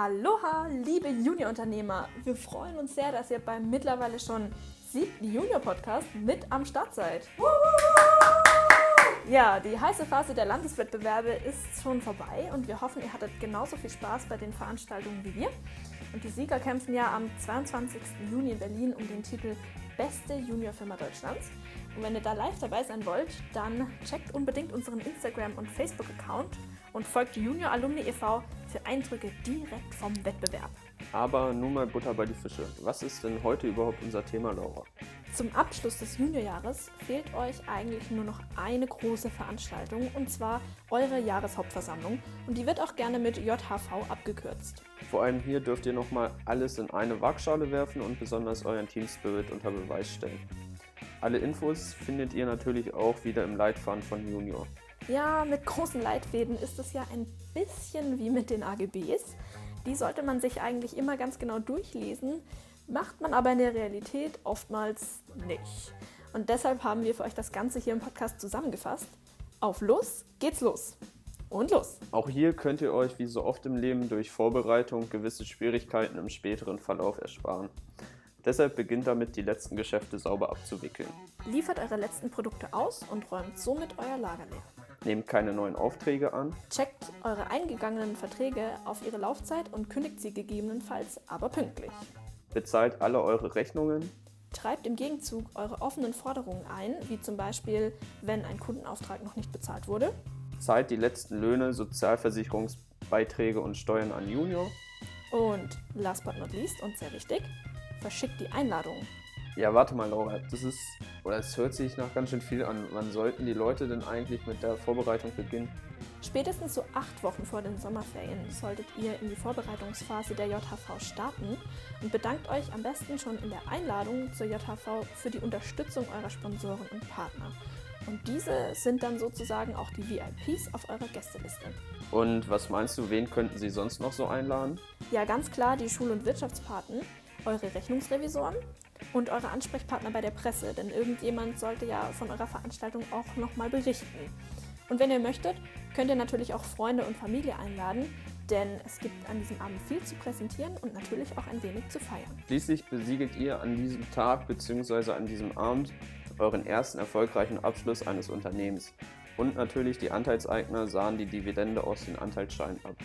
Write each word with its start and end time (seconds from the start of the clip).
Aloha, 0.00 0.68
liebe 0.68 1.08
Juniorunternehmer! 1.08 2.08
Wir 2.22 2.36
freuen 2.36 2.78
uns 2.78 2.94
sehr, 2.94 3.10
dass 3.10 3.32
ihr 3.32 3.40
beim 3.40 3.68
mittlerweile 3.68 4.20
schon 4.20 4.52
siebten 4.92 5.24
Junior-Podcast 5.24 6.06
mit 6.14 6.46
am 6.50 6.64
Start 6.64 6.94
seid. 6.94 7.28
Ja, 9.28 9.58
die 9.58 9.76
heiße 9.76 10.06
Phase 10.06 10.34
der 10.34 10.44
Landeswettbewerbe 10.44 11.30
ist 11.30 11.82
schon 11.82 12.00
vorbei 12.00 12.48
und 12.54 12.68
wir 12.68 12.80
hoffen, 12.80 13.02
ihr 13.02 13.12
hattet 13.12 13.32
genauso 13.40 13.76
viel 13.76 13.90
Spaß 13.90 14.26
bei 14.28 14.36
den 14.36 14.52
Veranstaltungen 14.52 15.18
wie 15.24 15.34
wir. 15.34 15.48
Und 16.12 16.22
die 16.22 16.30
Sieger 16.30 16.60
kämpfen 16.60 16.94
ja 16.94 17.12
am 17.16 17.28
22. 17.40 18.00
Juni 18.30 18.52
in 18.52 18.58
Berlin 18.60 18.94
um 18.94 19.08
den 19.08 19.24
Titel 19.24 19.56
Beste 19.96 20.34
Juniorfirma 20.34 20.96
Deutschlands. 20.96 21.48
Und 21.96 22.02
wenn 22.02 22.14
ihr 22.14 22.20
da 22.20 22.32
live 22.32 22.58
dabei 22.60 22.82
sein 22.82 23.04
wollt, 23.04 23.28
dann 23.52 23.90
checkt 24.04 24.34
unbedingt 24.34 24.72
unseren 24.72 25.00
Instagram- 25.00 25.56
und 25.56 25.68
Facebook-Account 25.68 26.56
und 26.92 27.06
folgt 27.06 27.36
Junior 27.36 27.70
Alumni 27.70 28.02
e.V. 28.02 28.42
für 28.66 28.84
Eindrücke 28.86 29.30
direkt 29.46 29.94
vom 29.94 30.12
Wettbewerb. 30.24 30.70
Aber 31.12 31.52
nun 31.52 31.74
mal 31.74 31.86
Butter 31.86 32.12
bei 32.14 32.26
die 32.26 32.34
Fische. 32.34 32.66
Was 32.82 33.02
ist 33.02 33.24
denn 33.24 33.42
heute 33.42 33.68
überhaupt 33.68 34.02
unser 34.02 34.24
Thema, 34.24 34.52
Laura? 34.52 34.84
Zum 35.34 35.54
Abschluss 35.54 35.98
des 35.98 36.18
Juniorjahres 36.18 36.90
fehlt 37.06 37.32
euch 37.34 37.56
eigentlich 37.68 38.10
nur 38.10 38.24
noch 38.24 38.40
eine 38.56 38.86
große 38.86 39.30
Veranstaltung 39.30 40.10
und 40.14 40.30
zwar 40.30 40.60
eure 40.90 41.20
Jahreshauptversammlung 41.20 42.20
und 42.46 42.58
die 42.58 42.66
wird 42.66 42.80
auch 42.80 42.96
gerne 42.96 43.18
mit 43.18 43.36
JHV 43.36 44.08
abgekürzt. 44.08 44.82
Vor 45.10 45.22
allem 45.22 45.40
hier 45.40 45.60
dürft 45.60 45.86
ihr 45.86 45.92
nochmal 45.92 46.30
alles 46.44 46.78
in 46.78 46.90
eine 46.90 47.20
Waagschale 47.20 47.70
werfen 47.70 48.02
und 48.02 48.18
besonders 48.18 48.64
euren 48.64 48.88
Team 48.88 49.06
Spirit 49.06 49.50
unter 49.50 49.70
Beweis 49.70 50.12
stellen. 50.12 50.40
Alle 51.20 51.38
Infos 51.38 51.94
findet 51.94 52.32
ihr 52.32 52.46
natürlich 52.46 52.94
auch 52.94 53.24
wieder 53.24 53.42
im 53.42 53.56
Leitfaden 53.56 54.02
von 54.02 54.30
Junior. 54.30 54.66
Ja, 55.08 55.44
mit 55.44 55.66
großen 55.66 56.00
Leitfäden 56.00 56.56
ist 56.58 56.78
es 56.78 56.92
ja 56.92 57.04
ein 57.12 57.26
bisschen 57.54 58.18
wie 58.18 58.30
mit 58.30 58.50
den 58.50 58.62
AGBs. 58.62 59.34
Die 59.84 59.94
sollte 59.96 60.22
man 60.22 60.40
sich 60.40 60.60
eigentlich 60.60 60.96
immer 60.96 61.16
ganz 61.16 61.38
genau 61.38 61.58
durchlesen, 61.58 62.42
macht 62.86 63.20
man 63.20 63.34
aber 63.34 63.50
in 63.50 63.58
der 63.58 63.74
Realität 63.74 64.38
oftmals 64.44 65.20
nicht. 65.46 65.92
Und 66.32 66.50
deshalb 66.50 66.84
haben 66.84 67.02
wir 67.02 67.14
für 67.14 67.24
euch 67.24 67.34
das 67.34 67.50
Ganze 67.50 67.80
hier 67.80 67.94
im 67.94 68.00
Podcast 68.00 68.40
zusammengefasst. 68.40 69.08
Auf 69.60 69.80
los 69.80 70.24
geht's 70.38 70.60
los. 70.60 70.96
Und 71.50 71.70
los. 71.70 71.98
Auch 72.10 72.28
hier 72.28 72.52
könnt 72.52 72.80
ihr 72.82 72.92
euch 72.92 73.18
wie 73.18 73.26
so 73.26 73.42
oft 73.42 73.64
im 73.66 73.74
Leben 73.74 74.08
durch 74.08 74.30
Vorbereitung 74.30 75.08
gewisse 75.08 75.46
Schwierigkeiten 75.46 76.18
im 76.18 76.28
späteren 76.28 76.78
Verlauf 76.78 77.18
ersparen. 77.18 77.70
Deshalb 78.48 78.76
beginnt 78.76 79.06
damit, 79.06 79.36
die 79.36 79.42
letzten 79.42 79.76
Geschäfte 79.76 80.18
sauber 80.18 80.48
abzuwickeln. 80.48 81.10
Liefert 81.44 81.78
eure 81.80 81.96
letzten 81.96 82.30
Produkte 82.30 82.72
aus 82.72 83.04
und 83.10 83.30
räumt 83.30 83.58
somit 83.58 83.90
euer 83.98 84.16
Lager 84.16 84.46
leer. 84.46 84.62
Nehmt 85.04 85.26
keine 85.26 85.52
neuen 85.52 85.76
Aufträge 85.76 86.32
an. 86.32 86.56
Checkt 86.70 87.12
eure 87.24 87.50
eingegangenen 87.50 88.16
Verträge 88.16 88.70
auf 88.86 89.06
ihre 89.06 89.18
Laufzeit 89.18 89.70
und 89.70 89.90
kündigt 89.90 90.22
sie 90.22 90.32
gegebenenfalls 90.32 91.20
aber 91.26 91.50
pünktlich. 91.50 91.90
Bezahlt 92.54 93.02
alle 93.02 93.20
eure 93.20 93.54
Rechnungen. 93.54 94.10
Treibt 94.54 94.86
im 94.86 94.96
Gegenzug 94.96 95.44
eure 95.54 95.82
offenen 95.82 96.14
Forderungen 96.14 96.64
ein, 96.74 96.94
wie 97.10 97.20
zum 97.20 97.36
Beispiel, 97.36 97.92
wenn 98.22 98.46
ein 98.46 98.58
Kundenauftrag 98.58 99.22
noch 99.22 99.36
nicht 99.36 99.52
bezahlt 99.52 99.88
wurde. 99.88 100.14
Zahlt 100.58 100.90
die 100.90 100.96
letzten 100.96 101.38
Löhne, 101.38 101.74
Sozialversicherungsbeiträge 101.74 103.60
und 103.60 103.76
Steuern 103.76 104.10
an 104.10 104.26
Junior. 104.26 104.70
Und 105.32 105.78
last 105.94 106.24
but 106.24 106.38
not 106.38 106.50
least 106.52 106.82
und 106.82 106.96
sehr 106.96 107.12
wichtig, 107.12 107.42
verschickt 108.00 108.40
die 108.40 108.50
Einladung. 108.52 109.06
Ja, 109.56 109.74
warte 109.74 109.94
mal, 109.94 110.08
Laura, 110.08 110.38
das 110.50 110.62
ist, 110.62 110.78
oder 111.24 111.38
es 111.38 111.56
hört 111.56 111.74
sich 111.74 111.96
nach 111.96 112.14
ganz 112.14 112.30
schön 112.30 112.40
viel 112.40 112.64
an. 112.64 112.86
Wann 112.92 113.10
sollten 113.10 113.44
die 113.44 113.54
Leute 113.54 113.88
denn 113.88 114.04
eigentlich 114.04 114.46
mit 114.46 114.62
der 114.62 114.76
Vorbereitung 114.76 115.32
beginnen? 115.34 115.68
Spätestens 116.22 116.74
so 116.74 116.84
acht 116.94 117.22
Wochen 117.22 117.44
vor 117.44 117.62
den 117.62 117.76
Sommerferien 117.78 118.48
solltet 118.50 118.86
ihr 118.96 119.18
in 119.20 119.30
die 119.30 119.36
Vorbereitungsphase 119.36 120.34
der 120.34 120.46
JHV 120.46 121.00
starten 121.00 121.56
und 122.02 122.12
bedankt 122.12 122.48
euch 122.48 122.72
am 122.72 122.82
besten 122.82 123.18
schon 123.18 123.36
in 123.42 123.50
der 123.50 123.66
Einladung 123.68 124.32
zur 124.32 124.46
JHV 124.46 125.04
für 125.16 125.30
die 125.30 125.38
Unterstützung 125.38 126.06
eurer 126.16 126.30
Sponsoren 126.30 126.86
und 126.92 127.08
Partner. 127.08 127.50
Und 128.06 128.26
diese 128.26 128.74
sind 128.74 129.02
dann 129.02 129.18
sozusagen 129.18 129.74
auch 129.74 129.90
die 129.90 130.08
VIPs 130.08 130.72
auf 130.72 130.88
eurer 130.88 131.08
Gästeliste. 131.12 131.66
Und 132.10 132.48
was 132.48 132.70
meinst 132.70 132.96
du, 132.96 133.10
wen 133.10 133.28
könnten 133.28 133.58
sie 133.58 133.70
sonst 133.70 134.00
noch 134.00 134.12
so 134.12 134.26
einladen? 134.26 134.80
Ja, 135.10 135.24
ganz 135.24 135.50
klar 135.50 135.76
die 135.76 135.90
Schul- 135.90 136.10
und 136.10 136.24
Wirtschaftspaten, 136.24 137.00
eure 137.48 137.74
Rechnungsrevisoren 137.74 138.56
und 139.12 139.30
eure 139.30 139.48
Ansprechpartner 139.48 140.10
bei 140.10 140.20
der 140.20 140.30
Presse, 140.30 140.74
denn 140.74 140.90
irgendjemand 140.90 141.58
sollte 141.58 141.86
ja 141.86 142.02
von 142.12 142.30
eurer 142.30 142.46
Veranstaltung 142.46 143.02
auch 143.10 143.36
nochmal 143.36 143.70
berichten. 143.70 144.06
Und 144.88 145.00
wenn 145.00 145.10
ihr 145.10 145.18
möchtet, 145.18 145.56
könnt 145.94 146.10
ihr 146.10 146.16
natürlich 146.16 146.54
auch 146.54 146.64
Freunde 146.64 147.04
und 147.04 147.16
Familie 147.16 147.58
einladen, 147.58 148.06
denn 148.50 148.68
es 148.86 148.98
gibt 148.98 149.28
an 149.28 149.38
diesem 149.38 149.60
Abend 149.60 149.80
viel 149.82 150.02
zu 150.02 150.14
präsentieren 150.16 150.72
und 150.80 150.94
natürlich 150.94 151.28
auch 151.36 151.46
ein 151.46 151.62
wenig 151.62 151.86
zu 151.88 151.98
feiern. 151.98 152.42
Schließlich 152.46 152.84
besiegelt 152.84 153.36
ihr 153.36 153.60
an 153.60 153.76
diesem 153.76 154.10
Tag 154.12 154.46
bzw. 154.48 155.12
an 155.12 155.26
diesem 155.26 155.56
Abend 155.58 155.92
euren 156.38 156.66
ersten 156.66 156.98
erfolgreichen 156.98 157.62
Abschluss 157.62 158.06
eines 158.06 158.30
Unternehmens. 158.30 158.94
Und 159.36 159.56
natürlich 159.56 159.98
die 159.98 160.10
Anteilseigner 160.10 160.86
sahen 160.86 161.18
die 161.18 161.26
Dividende 161.26 161.84
aus 161.84 162.04
den 162.04 162.18
Anteilsscheinen 162.18 162.80
ab. 162.84 162.96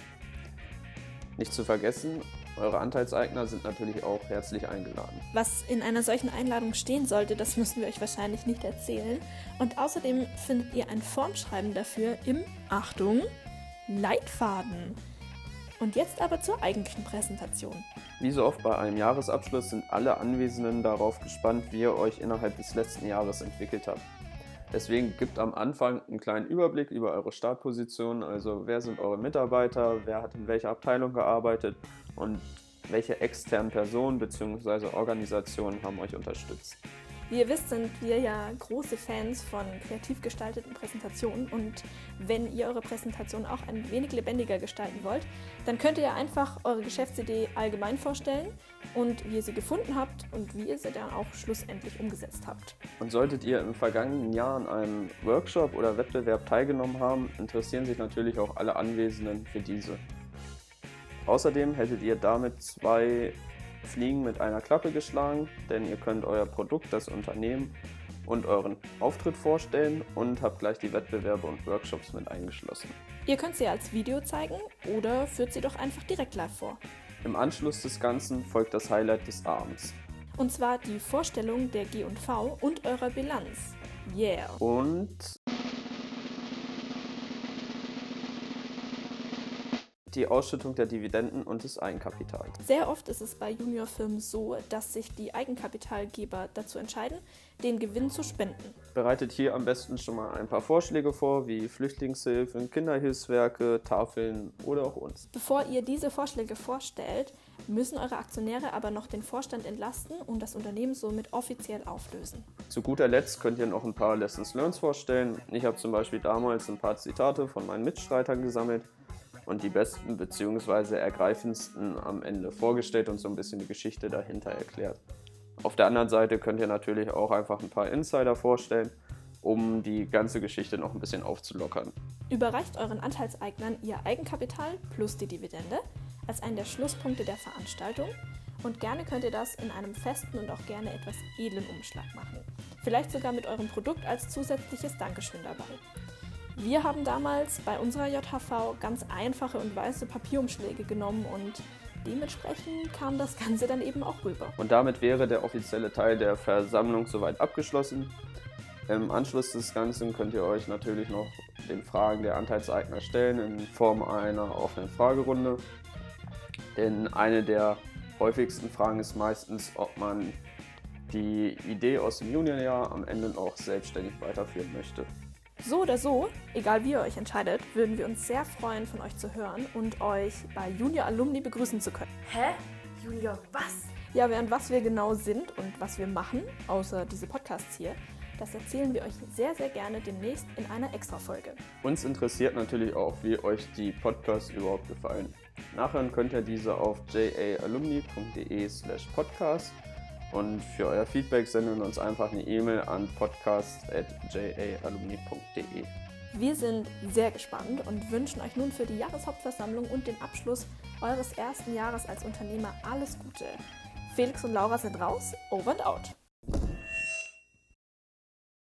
Nicht 1.37 1.53
zu 1.53 1.63
vergessen, 1.63 2.21
eure 2.57 2.79
Anteilseigner 2.79 3.47
sind 3.47 3.63
natürlich 3.63 4.03
auch 4.03 4.21
herzlich 4.27 4.67
eingeladen. 4.67 5.19
Was 5.33 5.63
in 5.67 5.81
einer 5.81 6.03
solchen 6.03 6.29
Einladung 6.29 6.73
stehen 6.73 7.05
sollte, 7.05 7.35
das 7.35 7.57
müssen 7.57 7.81
wir 7.81 7.87
euch 7.87 7.99
wahrscheinlich 7.99 8.45
nicht 8.45 8.63
erzählen. 8.63 9.19
Und 9.59 9.77
außerdem 9.77 10.25
findet 10.45 10.73
ihr 10.73 10.89
ein 10.89 11.01
Formschreiben 11.01 11.73
dafür 11.73 12.17
im, 12.25 12.43
Achtung, 12.69 13.21
Leitfaden. 13.87 14.95
Und 15.79 15.95
jetzt 15.95 16.21
aber 16.21 16.41
zur 16.41 16.61
eigentlichen 16.63 17.03
Präsentation. 17.03 17.83
Wie 18.21 18.31
so 18.31 18.45
oft 18.45 18.63
bei 18.63 18.77
einem 18.77 18.95
Jahresabschluss 18.95 19.71
sind 19.71 19.83
alle 19.89 20.17
Anwesenden 20.17 20.81
darauf 20.81 21.19
gespannt, 21.19 21.65
wie 21.71 21.81
ihr 21.81 21.95
euch 21.97 22.19
innerhalb 22.19 22.55
des 22.55 22.73
letzten 22.75 23.07
Jahres 23.07 23.41
entwickelt 23.41 23.87
habt. 23.87 23.99
Deswegen 24.73 25.13
gibt 25.19 25.37
am 25.37 25.53
Anfang 25.53 26.01
einen 26.07 26.19
kleinen 26.19 26.47
Überblick 26.47 26.89
über 26.89 27.11
eure 27.11 27.31
Startposition, 27.31 28.23
also 28.23 28.63
wer 28.65 28.81
sind 28.81 28.99
eure 28.99 29.19
Mitarbeiter, 29.19 29.97
wer 30.05 30.23
hat 30.23 30.33
in 30.33 30.47
welcher 30.47 30.71
Abteilung 30.71 31.13
gearbeitet 31.13 31.75
und 32.15 32.41
welche 32.89 33.21
externen 33.21 33.69
Personen 33.69 34.17
bzw. 34.17 34.87
Organisationen 34.93 35.81
haben 35.83 35.99
euch 35.99 36.15
unterstützt. 36.15 36.77
Wie 37.29 37.39
ihr 37.39 37.49
wisst, 37.49 37.69
sind 37.69 37.89
wir 38.01 38.19
ja 38.19 38.51
große 38.59 38.97
Fans 38.97 39.41
von 39.41 39.65
kreativ 39.87 40.21
gestalteten 40.21 40.73
Präsentationen 40.73 41.47
und 41.47 41.83
wenn 42.19 42.51
ihr 42.51 42.67
eure 42.67 42.81
Präsentation 42.81 43.45
auch 43.45 43.59
ein 43.67 43.89
wenig 43.89 44.11
lebendiger 44.11 44.59
gestalten 44.59 44.99
wollt, 45.03 45.25
dann 45.65 45.77
könnt 45.77 45.97
ihr 45.97 46.13
einfach 46.13 46.59
eure 46.63 46.81
Geschäftsidee 46.81 47.47
allgemein 47.55 47.97
vorstellen 47.97 48.47
und 48.93 49.23
wie 49.29 49.37
ihr 49.37 49.41
sie 49.41 49.53
gefunden 49.53 49.95
habt 49.95 50.25
und 50.31 50.55
wie 50.55 50.69
ihr 50.69 50.77
sie 50.77 50.91
dann 50.91 51.11
auch 51.11 51.25
schlussendlich 51.33 51.99
umgesetzt 51.99 52.45
habt. 52.45 52.75
Und 52.99 53.11
solltet 53.11 53.43
ihr 53.43 53.59
im 53.61 53.73
vergangenen 53.73 54.33
Jahr 54.33 54.57
an 54.57 54.67
einem 54.67 55.09
Workshop 55.23 55.75
oder 55.75 55.97
Wettbewerb 55.97 56.45
teilgenommen 56.45 56.99
haben, 56.99 57.31
interessieren 57.37 57.85
sich 57.85 57.97
natürlich 57.97 58.37
auch 58.37 58.57
alle 58.57 58.75
Anwesenden 58.75 59.45
für 59.45 59.59
diese. 59.59 59.97
Außerdem 61.25 61.73
hättet 61.73 62.01
ihr 62.03 62.17
damit 62.17 62.61
zwei 62.61 63.33
Fliegen 63.85 64.23
mit 64.23 64.41
einer 64.41 64.61
Klappe 64.61 64.91
geschlagen, 64.91 65.49
denn 65.69 65.87
ihr 65.87 65.97
könnt 65.97 66.25
euer 66.25 66.45
Produkt, 66.45 66.91
das 66.91 67.07
Unternehmen 67.07 67.75
und 68.25 68.45
euren 68.45 68.77
Auftritt 68.99 69.35
vorstellen 69.35 70.03
und 70.15 70.41
habt 70.41 70.59
gleich 70.59 70.77
die 70.79 70.91
Wettbewerbe 70.93 71.47
und 71.47 71.65
Workshops 71.67 72.13
mit 72.13 72.27
eingeschlossen. 72.29 72.89
Ihr 73.25 73.37
könnt 73.37 73.55
sie 73.55 73.67
als 73.67 73.91
Video 73.91 74.21
zeigen 74.21 74.55
oder 74.97 75.27
führt 75.27 75.53
sie 75.53 75.61
doch 75.61 75.75
einfach 75.75 76.03
direkt 76.03 76.35
live 76.35 76.57
vor. 76.57 76.77
Im 77.23 77.35
Anschluss 77.35 77.81
des 77.81 77.99
Ganzen 77.99 78.43
folgt 78.45 78.73
das 78.73 78.89
Highlight 78.89 79.27
des 79.27 79.45
Abends. 79.45 79.93
Und 80.37 80.51
zwar 80.51 80.77
die 80.79 80.99
Vorstellung 80.99 81.69
der 81.71 81.85
G&V 81.85 82.57
und 82.61 82.85
eurer 82.85 83.09
Bilanz. 83.09 83.75
Yeah. 84.15 84.49
Und 84.59 85.39
die 90.15 90.27
Ausschüttung 90.27 90.75
der 90.75 90.85
Dividenden 90.85 91.43
und 91.43 91.63
des 91.63 91.79
Eigenkapitals. 91.79 92.51
Sehr 92.65 92.89
oft 92.89 93.09
ist 93.09 93.21
es 93.21 93.35
bei 93.35 93.51
Juniorfirmen 93.51 94.19
so, 94.19 94.57
dass 94.69 94.93
sich 94.93 95.13
die 95.15 95.33
Eigenkapitalgeber 95.33 96.49
dazu 96.53 96.79
entscheiden, 96.79 97.17
den 97.63 97.79
Gewinn 97.79 98.09
zu 98.09 98.23
spenden. 98.23 98.73
Bereitet 98.93 99.31
hier 99.31 99.53
am 99.53 99.65
besten 99.65 99.97
schon 99.97 100.15
mal 100.15 100.33
ein 100.33 100.47
paar 100.47 100.61
Vorschläge 100.61 101.13
vor, 101.13 101.47
wie 101.47 101.67
Flüchtlingshilfen, 101.67 102.69
Kinderhilfswerke, 102.69 103.81
Tafeln 103.83 104.51
oder 104.65 104.85
auch 104.85 104.95
uns. 104.95 105.29
Bevor 105.31 105.65
ihr 105.67 105.81
diese 105.81 106.11
Vorschläge 106.11 106.55
vorstellt, 106.55 107.33
müssen 107.67 107.97
eure 107.97 108.17
Aktionäre 108.17 108.73
aber 108.73 108.91
noch 108.91 109.07
den 109.07 109.23
Vorstand 109.23 109.65
entlasten 109.65 110.17
und 110.27 110.41
das 110.41 110.55
Unternehmen 110.55 110.93
somit 110.93 111.31
offiziell 111.31 111.81
auflösen. 111.85 112.43
Zu 112.69 112.81
guter 112.81 113.07
Letzt 113.07 113.39
könnt 113.39 113.59
ihr 113.59 113.65
noch 113.65 113.83
ein 113.83 113.93
paar 113.93 114.17
Lessons 114.17 114.53
Learned 114.53 114.75
vorstellen. 114.75 115.41
Ich 115.51 115.63
habe 115.65 115.77
zum 115.77 115.91
Beispiel 115.91 116.19
damals 116.19 116.69
ein 116.69 116.77
paar 116.77 116.97
Zitate 116.97 117.47
von 117.47 117.65
meinen 117.65 117.83
Mitstreitern 117.83 118.41
gesammelt 118.41 118.83
und 119.45 119.63
die 119.63 119.69
besten 119.69 120.17
bzw. 120.17 120.95
ergreifendsten 120.95 121.97
am 121.97 122.23
Ende 122.23 122.51
vorgestellt 122.51 123.09
und 123.09 123.19
so 123.19 123.27
ein 123.27 123.35
bisschen 123.35 123.59
die 123.59 123.67
Geschichte 123.67 124.09
dahinter 124.09 124.51
erklärt. 124.51 124.99
Auf 125.61 125.75
der 125.75 125.87
anderen 125.87 126.09
Seite 126.09 126.39
könnt 126.39 126.59
ihr 126.59 126.67
natürlich 126.67 127.11
auch 127.11 127.31
einfach 127.31 127.61
ein 127.61 127.69
paar 127.69 127.89
Insider 127.89 128.35
vorstellen, 128.35 128.89
um 129.41 129.83
die 129.83 130.09
ganze 130.09 130.41
Geschichte 130.41 130.77
noch 130.77 130.93
ein 130.93 130.99
bisschen 130.99 131.23
aufzulockern. 131.23 131.91
Überreicht 132.29 132.77
euren 132.77 132.99
Anteilseignern 132.99 133.77
ihr 133.83 133.99
Eigenkapital 134.05 134.77
plus 134.95 135.17
die 135.17 135.27
Dividende, 135.27 135.79
als 136.27 136.41
einen 136.41 136.55
der 136.55 136.65
Schlusspunkte 136.65 137.25
der 137.25 137.35
Veranstaltung 137.35 138.07
und 138.63 138.79
gerne 138.79 139.03
könnt 139.03 139.23
ihr 139.23 139.31
das 139.31 139.55
in 139.55 139.71
einem 139.71 139.93
festen 139.93 140.39
und 140.39 140.49
auch 140.49 140.65
gerne 140.65 140.93
etwas 140.93 141.15
edlen 141.37 141.65
Umschlag 141.75 142.05
machen. 142.15 142.39
Vielleicht 142.83 143.11
sogar 143.11 143.33
mit 143.33 143.45
eurem 143.45 143.67
Produkt 143.67 144.05
als 144.05 144.29
zusätzliches 144.29 144.97
Dankeschön 144.97 145.41
dabei. 145.43 145.65
Wir 146.55 146.83
haben 146.83 147.03
damals 147.03 147.59
bei 147.61 147.79
unserer 147.79 148.07
JHV 148.07 148.79
ganz 148.79 149.05
einfache 149.09 149.57
und 149.57 149.75
weiße 149.75 150.05
Papierumschläge 150.05 150.83
genommen 150.83 151.25
und 151.25 151.53
dementsprechend 152.05 152.93
kam 152.93 153.17
das 153.17 153.37
Ganze 153.37 153.65
dann 153.65 153.81
eben 153.81 154.03
auch 154.03 154.23
rüber. 154.23 154.53
Und 154.57 154.71
damit 154.71 155.01
wäre 155.01 155.27
der 155.27 155.43
offizielle 155.43 155.91
Teil 155.91 156.17
der 156.17 156.37
Versammlung 156.37 157.07
soweit 157.07 157.41
abgeschlossen. 157.41 158.11
Im 158.87 159.11
Anschluss 159.11 159.53
des 159.53 159.73
Ganzen 159.73 160.13
könnt 160.13 160.33
ihr 160.33 160.43
euch 160.43 160.67
natürlich 160.67 161.09
noch 161.09 161.27
den 161.69 161.83
Fragen 161.83 162.21
der 162.21 162.35
Anteilseigner 162.35 163.01
stellen 163.01 163.39
in 163.39 163.59
Form 163.67 164.03
einer 164.03 164.55
offenen 164.55 164.89
Fragerunde. 164.89 165.57
Denn 166.77 167.11
eine 167.13 167.43
der 167.43 167.77
häufigsten 168.19 168.69
Fragen 168.69 168.99
ist 168.99 169.15
meistens, 169.15 169.71
ob 169.75 169.97
man 169.97 170.33
die 171.13 171.57
Idee 171.67 171.97
aus 171.97 172.19
dem 172.19 172.31
Juniorjahr 172.31 172.91
am 172.91 173.05
Ende 173.05 173.29
noch 173.29 173.55
selbstständig 173.55 174.13
weiterführen 174.19 174.71
möchte. 174.73 175.05
So 175.65 175.81
oder 175.81 175.97
so, 175.97 176.27
egal 176.53 176.83
wie 176.83 176.91
ihr 176.91 176.99
euch 176.99 177.15
entscheidet, 177.15 177.61
würden 177.73 177.97
wir 177.97 178.05
uns 178.05 178.27
sehr 178.27 178.43
freuen, 178.43 178.85
von 178.85 178.99
euch 178.99 179.15
zu 179.15 179.33
hören 179.33 179.65
und 179.73 180.01
euch 180.01 180.33
bei 180.53 180.69
Junior 180.69 181.05
Alumni 181.05 181.39
begrüßen 181.39 181.79
zu 181.79 181.89
können. 181.89 182.11
Hä? 182.31 182.53
Junior, 183.01 183.39
was? 183.53 183.83
Ja, 184.13 184.29
während 184.29 184.51
was 184.51 184.69
wir 184.69 184.81
genau 184.81 185.13
sind 185.13 185.57
und 185.57 185.73
was 185.79 185.97
wir 185.97 186.05
machen, 186.05 186.43
außer 186.67 187.05
diese 187.05 187.27
Podcasts 187.27 187.77
hier, 187.77 187.95
das 188.39 188.53
erzählen 188.53 188.93
wir 188.93 189.03
euch 189.03 189.13
sehr, 189.33 189.55
sehr 189.55 189.69
gerne 189.69 190.01
demnächst 190.01 190.45
in 190.57 190.65
einer 190.65 190.93
Extra-Folge. 190.93 191.55
Uns 191.81 192.03
interessiert 192.03 192.55
natürlich 192.55 192.93
auch, 192.93 193.15
wie 193.23 193.41
euch 193.41 193.65
die 193.77 193.93
Podcasts 193.93 194.49
überhaupt 194.49 194.89
gefallen. 194.89 195.33
Nachhören 195.77 196.11
könnt 196.11 196.33
ihr 196.33 196.41
diese 196.41 196.75
auf 196.75 196.99
jaalumni.de 197.13 198.67
slash 198.67 199.07
podcast 199.15 199.71
und 200.33 200.61
für 200.75 200.87
euer 200.87 201.05
Feedback 201.05 201.47
sendet 201.47 201.79
uns 201.79 201.99
einfach 201.99 202.31
eine 202.31 202.41
E-Mail 202.41 202.81
an 202.81 203.07
podcast.jaalumni.de. 203.17 205.85
Wir 206.35 206.55
sind 206.55 206.87
sehr 207.11 207.29
gespannt 207.29 207.85
und 207.85 208.11
wünschen 208.11 208.41
euch 208.41 208.55
nun 208.55 208.71
für 208.71 208.87
die 208.87 208.97
Jahreshauptversammlung 208.97 209.85
und 209.85 210.07
den 210.07 210.19
Abschluss 210.21 210.65
eures 211.01 211.33
ersten 211.33 211.75
Jahres 211.75 212.07
als 212.07 212.23
Unternehmer 212.23 212.73
alles 212.89 213.19
Gute. 213.19 213.45
Felix 214.15 214.43
und 214.43 214.53
Laura 214.53 214.77
sind 214.77 214.99
raus, 214.99 215.33
over 215.51 215.71
and 215.71 215.85
out. 215.85 216.15